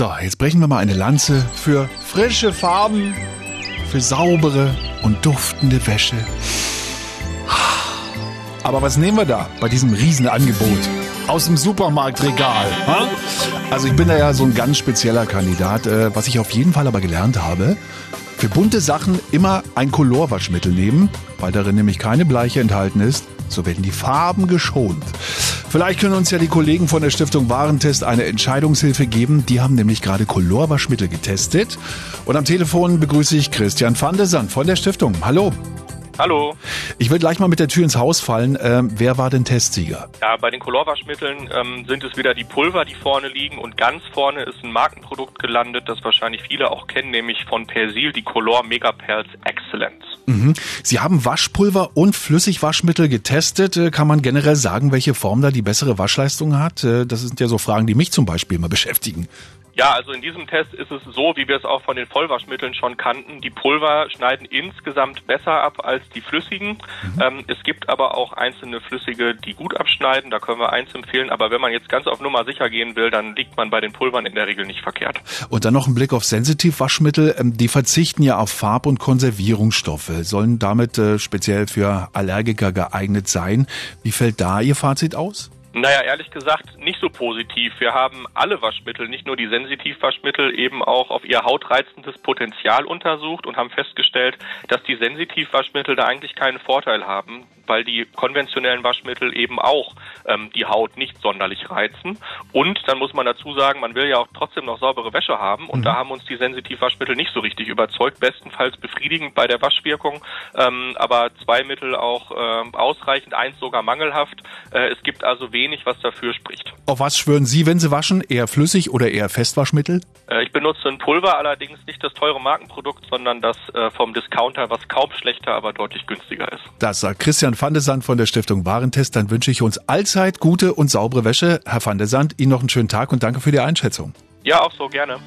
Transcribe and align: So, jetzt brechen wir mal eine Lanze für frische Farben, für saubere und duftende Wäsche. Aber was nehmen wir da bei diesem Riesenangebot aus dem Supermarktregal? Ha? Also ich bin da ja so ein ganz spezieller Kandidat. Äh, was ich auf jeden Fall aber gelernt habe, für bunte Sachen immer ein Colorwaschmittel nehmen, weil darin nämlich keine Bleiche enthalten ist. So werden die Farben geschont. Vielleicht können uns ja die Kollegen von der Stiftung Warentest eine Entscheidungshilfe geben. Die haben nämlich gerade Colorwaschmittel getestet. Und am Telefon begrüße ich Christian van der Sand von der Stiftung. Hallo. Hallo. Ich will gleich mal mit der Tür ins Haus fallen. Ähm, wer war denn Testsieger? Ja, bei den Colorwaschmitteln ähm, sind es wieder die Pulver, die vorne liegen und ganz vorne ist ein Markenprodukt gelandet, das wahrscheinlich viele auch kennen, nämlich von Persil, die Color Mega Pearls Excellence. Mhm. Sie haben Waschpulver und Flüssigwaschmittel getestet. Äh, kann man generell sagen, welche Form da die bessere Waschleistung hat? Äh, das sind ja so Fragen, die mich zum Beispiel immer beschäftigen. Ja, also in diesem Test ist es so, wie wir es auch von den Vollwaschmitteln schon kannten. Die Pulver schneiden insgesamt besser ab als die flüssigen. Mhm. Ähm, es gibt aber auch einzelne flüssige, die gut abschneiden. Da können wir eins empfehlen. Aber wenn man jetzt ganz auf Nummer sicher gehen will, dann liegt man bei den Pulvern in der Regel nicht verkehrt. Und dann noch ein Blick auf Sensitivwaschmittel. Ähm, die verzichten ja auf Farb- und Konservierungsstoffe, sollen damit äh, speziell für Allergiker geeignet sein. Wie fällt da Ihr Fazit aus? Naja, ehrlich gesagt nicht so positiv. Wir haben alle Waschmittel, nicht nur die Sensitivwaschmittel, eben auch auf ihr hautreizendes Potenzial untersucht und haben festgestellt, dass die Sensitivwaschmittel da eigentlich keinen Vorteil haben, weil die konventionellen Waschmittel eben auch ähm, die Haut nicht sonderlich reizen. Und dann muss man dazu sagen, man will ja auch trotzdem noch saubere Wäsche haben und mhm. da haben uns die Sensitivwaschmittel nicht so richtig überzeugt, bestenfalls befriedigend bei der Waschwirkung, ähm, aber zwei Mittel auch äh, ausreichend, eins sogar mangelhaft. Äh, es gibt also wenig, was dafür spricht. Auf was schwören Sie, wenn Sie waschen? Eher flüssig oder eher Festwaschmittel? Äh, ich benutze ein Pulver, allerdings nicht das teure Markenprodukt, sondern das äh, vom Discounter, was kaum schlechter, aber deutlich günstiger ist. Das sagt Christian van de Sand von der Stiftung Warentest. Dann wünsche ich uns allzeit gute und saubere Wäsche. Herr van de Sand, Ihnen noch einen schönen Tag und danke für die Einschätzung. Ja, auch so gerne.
So, 0.00 0.10
jetzt 0.22 0.38
brechen 0.38 0.60
wir 0.60 0.66
mal 0.66 0.78
eine 0.78 0.94
Lanze 0.94 1.44
für 1.54 1.86
frische 2.00 2.54
Farben, 2.54 3.14
für 3.90 4.00
saubere 4.00 4.74
und 5.02 5.26
duftende 5.26 5.86
Wäsche. 5.86 6.16
Aber 8.62 8.82
was 8.82 8.96
nehmen 8.96 9.16
wir 9.16 9.24
da 9.24 9.48
bei 9.60 9.68
diesem 9.68 9.92
Riesenangebot 9.92 10.78
aus 11.26 11.46
dem 11.46 11.56
Supermarktregal? 11.56 12.66
Ha? 12.86 13.08
Also 13.70 13.86
ich 13.86 13.94
bin 13.94 14.08
da 14.08 14.18
ja 14.18 14.34
so 14.34 14.44
ein 14.44 14.54
ganz 14.54 14.78
spezieller 14.78 15.26
Kandidat. 15.26 15.86
Äh, 15.86 16.14
was 16.14 16.28
ich 16.28 16.38
auf 16.38 16.50
jeden 16.50 16.72
Fall 16.72 16.86
aber 16.86 17.00
gelernt 17.00 17.40
habe, 17.40 17.76
für 18.36 18.48
bunte 18.48 18.80
Sachen 18.80 19.18
immer 19.32 19.62
ein 19.74 19.90
Colorwaschmittel 19.90 20.72
nehmen, 20.72 21.08
weil 21.38 21.52
darin 21.52 21.76
nämlich 21.76 21.98
keine 21.98 22.24
Bleiche 22.24 22.60
enthalten 22.60 23.00
ist. 23.00 23.24
So 23.48 23.66
werden 23.66 23.82
die 23.82 23.90
Farben 23.90 24.46
geschont. 24.46 25.02
Vielleicht 25.68 26.00
können 26.00 26.14
uns 26.14 26.30
ja 26.30 26.38
die 26.38 26.46
Kollegen 26.46 26.86
von 26.86 27.02
der 27.02 27.10
Stiftung 27.10 27.48
Warentest 27.48 28.04
eine 28.04 28.24
Entscheidungshilfe 28.24 29.06
geben. 29.06 29.44
Die 29.46 29.60
haben 29.60 29.74
nämlich 29.74 30.02
gerade 30.02 30.26
Colorwaschmittel 30.26 31.08
getestet. 31.08 31.78
Und 32.26 32.36
am 32.36 32.44
Telefon 32.44 33.00
begrüße 33.00 33.36
ich 33.36 33.50
Christian 33.50 34.00
van 34.00 34.16
der 34.16 34.26
Sand 34.26 34.52
von 34.52 34.66
der 34.66 34.76
Stiftung. 34.76 35.14
Hallo. 35.22 35.52
Hallo. 36.20 36.54
Ich 36.98 37.08
will 37.08 37.18
gleich 37.18 37.38
mal 37.38 37.48
mit 37.48 37.60
der 37.60 37.68
Tür 37.68 37.82
ins 37.82 37.96
Haus 37.96 38.20
fallen. 38.20 38.58
Ähm, 38.60 38.90
wer 38.96 39.16
war 39.16 39.30
denn 39.30 39.46
Testsieger? 39.46 40.10
Ja, 40.20 40.36
bei 40.36 40.50
den 40.50 40.60
Colorwaschmitteln 40.60 41.48
ähm, 41.50 41.86
sind 41.88 42.04
es 42.04 42.14
wieder 42.18 42.34
die 42.34 42.44
Pulver, 42.44 42.84
die 42.84 42.94
vorne 42.94 43.28
liegen 43.28 43.56
und 43.56 43.78
ganz 43.78 44.02
vorne 44.12 44.42
ist 44.42 44.62
ein 44.62 44.70
Markenprodukt 44.70 45.38
gelandet, 45.38 45.84
das 45.88 46.04
wahrscheinlich 46.04 46.42
viele 46.42 46.70
auch 46.70 46.88
kennen, 46.88 47.10
nämlich 47.10 47.46
von 47.46 47.66
Persil, 47.66 48.12
die 48.12 48.20
Color 48.20 48.64
Mega 48.64 48.92
Pearls 48.92 49.28
Excellence. 49.44 50.04
Mhm. 50.26 50.52
Sie 50.82 51.00
haben 51.00 51.24
Waschpulver 51.24 51.96
und 51.96 52.14
Flüssigwaschmittel 52.14 53.08
getestet. 53.08 53.78
Äh, 53.78 53.90
kann 53.90 54.06
man 54.06 54.20
generell 54.20 54.56
sagen, 54.56 54.92
welche 54.92 55.14
Form 55.14 55.40
da 55.40 55.50
die 55.50 55.62
bessere 55.62 55.96
Waschleistung 55.96 56.58
hat? 56.58 56.84
Äh, 56.84 57.06
das 57.06 57.22
sind 57.22 57.40
ja 57.40 57.46
so 57.46 57.56
Fragen, 57.56 57.86
die 57.86 57.94
mich 57.94 58.12
zum 58.12 58.26
Beispiel 58.26 58.58
immer 58.58 58.68
beschäftigen. 58.70 59.26
Ja, 59.74 59.92
also 59.92 60.12
in 60.12 60.20
diesem 60.20 60.46
Test 60.46 60.74
ist 60.74 60.90
es 60.90 61.02
so, 61.04 61.34
wie 61.36 61.48
wir 61.48 61.56
es 61.56 61.64
auch 61.64 61.82
von 61.82 61.96
den 61.96 62.06
Vollwaschmitteln 62.06 62.74
schon 62.74 62.96
kannten. 62.96 63.40
Die 63.40 63.50
Pulver 63.50 64.08
schneiden 64.10 64.46
insgesamt 64.46 65.26
besser 65.26 65.62
ab 65.62 65.84
als 65.84 66.08
die 66.10 66.20
flüssigen. 66.20 66.78
Mhm. 67.02 67.22
Ähm, 67.22 67.44
es 67.46 67.62
gibt 67.62 67.88
aber 67.88 68.16
auch 68.16 68.32
einzelne 68.32 68.80
flüssige, 68.80 69.34
die 69.34 69.54
gut 69.54 69.76
abschneiden. 69.76 70.30
Da 70.30 70.38
können 70.38 70.60
wir 70.60 70.72
eins 70.72 70.94
empfehlen. 70.94 71.30
Aber 71.30 71.50
wenn 71.50 71.60
man 71.60 71.72
jetzt 71.72 71.88
ganz 71.88 72.06
auf 72.06 72.20
Nummer 72.20 72.44
sicher 72.44 72.68
gehen 72.68 72.96
will, 72.96 73.10
dann 73.10 73.36
liegt 73.36 73.56
man 73.56 73.70
bei 73.70 73.80
den 73.80 73.92
Pulvern 73.92 74.26
in 74.26 74.34
der 74.34 74.46
Regel 74.46 74.66
nicht 74.66 74.80
verkehrt. 74.80 75.20
Und 75.48 75.64
dann 75.64 75.74
noch 75.74 75.86
ein 75.86 75.94
Blick 75.94 76.12
auf 76.12 76.24
Sensitivwaschmittel. 76.24 77.36
Ähm, 77.38 77.56
die 77.56 77.68
verzichten 77.68 78.22
ja 78.22 78.38
auf 78.38 78.50
Farb- 78.50 78.86
und 78.86 78.98
Konservierungsstoffe, 78.98 80.10
sollen 80.22 80.58
damit 80.58 80.98
äh, 80.98 81.18
speziell 81.18 81.66
für 81.66 82.08
Allergiker 82.12 82.72
geeignet 82.72 83.28
sein. 83.28 83.66
Wie 84.02 84.12
fällt 84.12 84.40
da 84.40 84.60
Ihr 84.60 84.74
Fazit 84.74 85.14
aus? 85.14 85.50
Naja, 85.72 86.02
ehrlich 86.02 86.30
gesagt 86.32 86.78
nicht 86.78 87.00
so 87.00 87.08
positiv. 87.08 87.78
Wir 87.78 87.94
haben 87.94 88.26
alle 88.34 88.60
Waschmittel, 88.60 89.08
nicht 89.08 89.26
nur 89.26 89.36
die 89.36 89.46
Sensitivwaschmittel, 89.46 90.58
eben 90.58 90.82
auch 90.82 91.10
auf 91.10 91.24
ihr 91.24 91.42
hautreizendes 91.42 92.18
Potenzial 92.18 92.84
untersucht 92.84 93.46
und 93.46 93.56
haben 93.56 93.70
festgestellt, 93.70 94.36
dass 94.66 94.82
die 94.82 94.96
Sensitivwaschmittel 94.96 95.94
da 95.94 96.06
eigentlich 96.06 96.34
keinen 96.34 96.58
Vorteil 96.58 97.06
haben, 97.06 97.46
weil 97.66 97.84
die 97.84 98.04
konventionellen 98.16 98.82
Waschmittel 98.82 99.36
eben 99.36 99.60
auch 99.60 99.94
ähm, 100.26 100.50
die 100.56 100.64
Haut 100.64 100.96
nicht 100.96 101.16
sonderlich 101.22 101.70
reizen. 101.70 102.18
Und 102.52 102.80
dann 102.88 102.98
muss 102.98 103.14
man 103.14 103.24
dazu 103.24 103.54
sagen, 103.54 103.78
man 103.78 103.94
will 103.94 104.08
ja 104.08 104.18
auch 104.18 104.26
trotzdem 104.34 104.64
noch 104.64 104.80
saubere 104.80 105.12
Wäsche 105.12 105.38
haben 105.38 105.68
und 105.68 105.80
mhm. 105.80 105.84
da 105.84 105.94
haben 105.94 106.10
uns 106.10 106.24
die 106.24 106.36
Sensitivwaschmittel 106.36 107.14
nicht 107.14 107.32
so 107.32 107.38
richtig 107.38 107.68
überzeugt, 107.68 108.18
bestenfalls 108.18 108.76
befriedigend 108.76 109.36
bei 109.36 109.46
der 109.46 109.62
Waschwirkung, 109.62 110.20
ähm, 110.56 110.96
aber 110.98 111.30
zwei 111.44 111.62
Mittel 111.62 111.94
auch 111.94 112.32
äh, 112.32 112.76
ausreichend, 112.76 113.34
eins 113.34 113.58
sogar 113.60 113.82
mangelhaft. 113.82 114.42
Äh, 114.72 114.88
es 114.88 115.00
gibt 115.04 115.22
also 115.22 115.52
wenig, 115.60 115.84
was 115.84 115.98
dafür 116.00 116.32
spricht. 116.32 116.72
Auf 116.86 117.00
was 117.00 117.18
schwören 117.18 117.46
Sie, 117.46 117.66
wenn 117.66 117.78
Sie 117.78 117.90
waschen? 117.90 118.22
Eher 118.22 118.48
flüssig 118.48 118.90
oder 118.90 119.10
eher 119.10 119.28
Festwaschmittel? 119.28 120.00
Äh, 120.30 120.44
ich 120.44 120.52
benutze 120.52 120.88
ein 120.88 120.98
Pulver, 120.98 121.36
allerdings 121.38 121.78
nicht 121.86 122.02
das 122.02 122.14
teure 122.14 122.40
Markenprodukt, 122.40 123.04
sondern 123.10 123.40
das 123.40 123.56
äh, 123.74 123.90
vom 123.90 124.14
Discounter, 124.14 124.70
was 124.70 124.88
kaum 124.88 125.10
schlechter, 125.12 125.54
aber 125.54 125.72
deutlich 125.72 126.06
günstiger 126.06 126.50
ist. 126.52 126.62
Das 126.78 127.00
sagt 127.00 127.20
Christian 127.20 127.60
van 127.60 127.74
de 127.74 127.82
Sand 127.82 128.04
von 128.04 128.16
der 128.18 128.26
Stiftung 128.26 128.64
Warentest. 128.64 129.16
Dann 129.16 129.30
wünsche 129.30 129.50
ich 129.50 129.62
uns 129.62 129.78
allzeit 129.88 130.40
gute 130.40 130.74
und 130.74 130.90
saubere 130.90 131.24
Wäsche. 131.24 131.60
Herr 131.66 131.84
van 131.84 131.98
de 131.98 132.06
Sand, 132.06 132.34
Ihnen 132.38 132.50
noch 132.50 132.60
einen 132.60 132.70
schönen 132.70 132.88
Tag 132.88 133.12
und 133.12 133.22
danke 133.22 133.40
für 133.40 133.52
die 133.52 133.60
Einschätzung. 133.60 134.14
Ja, 134.42 134.62
auch 134.62 134.72
so 134.72 134.88
gerne. 134.88 135.18